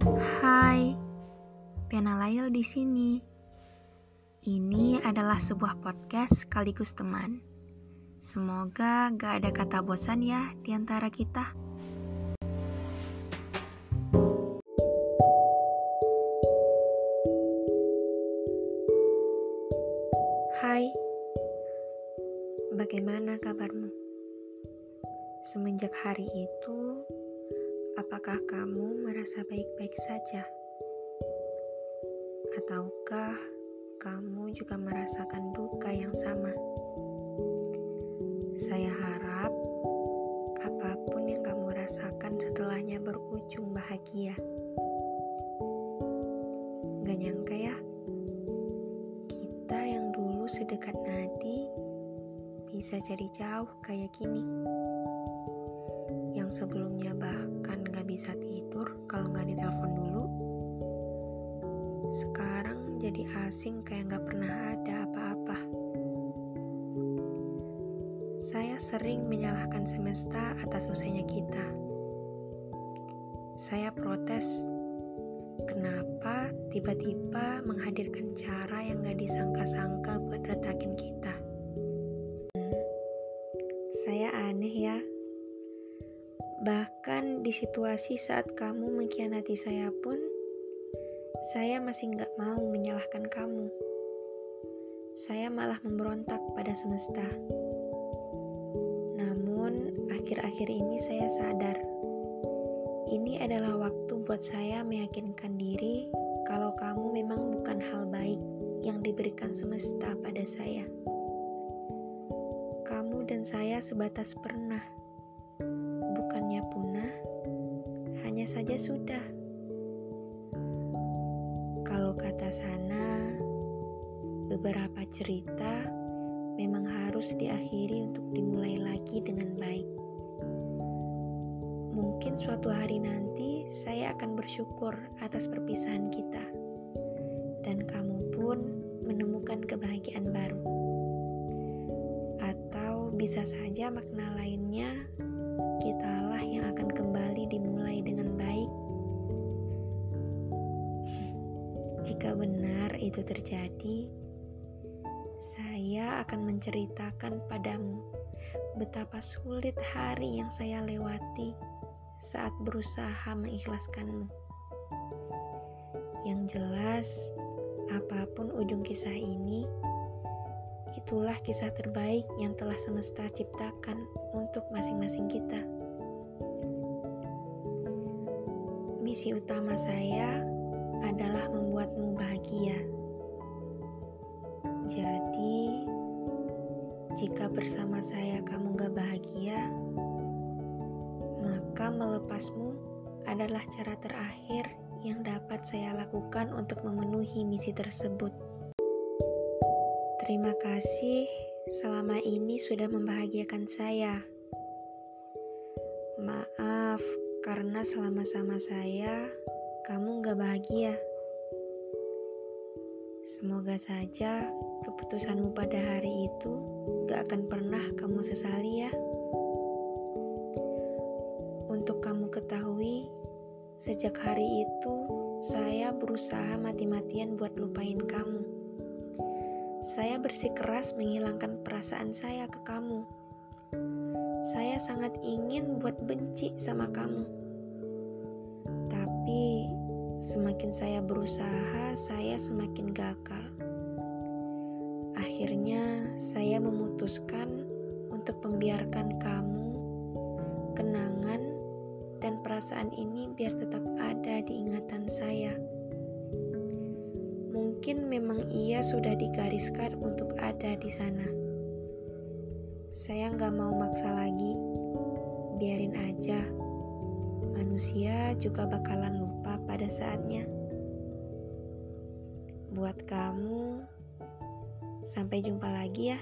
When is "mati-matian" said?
226.54-227.34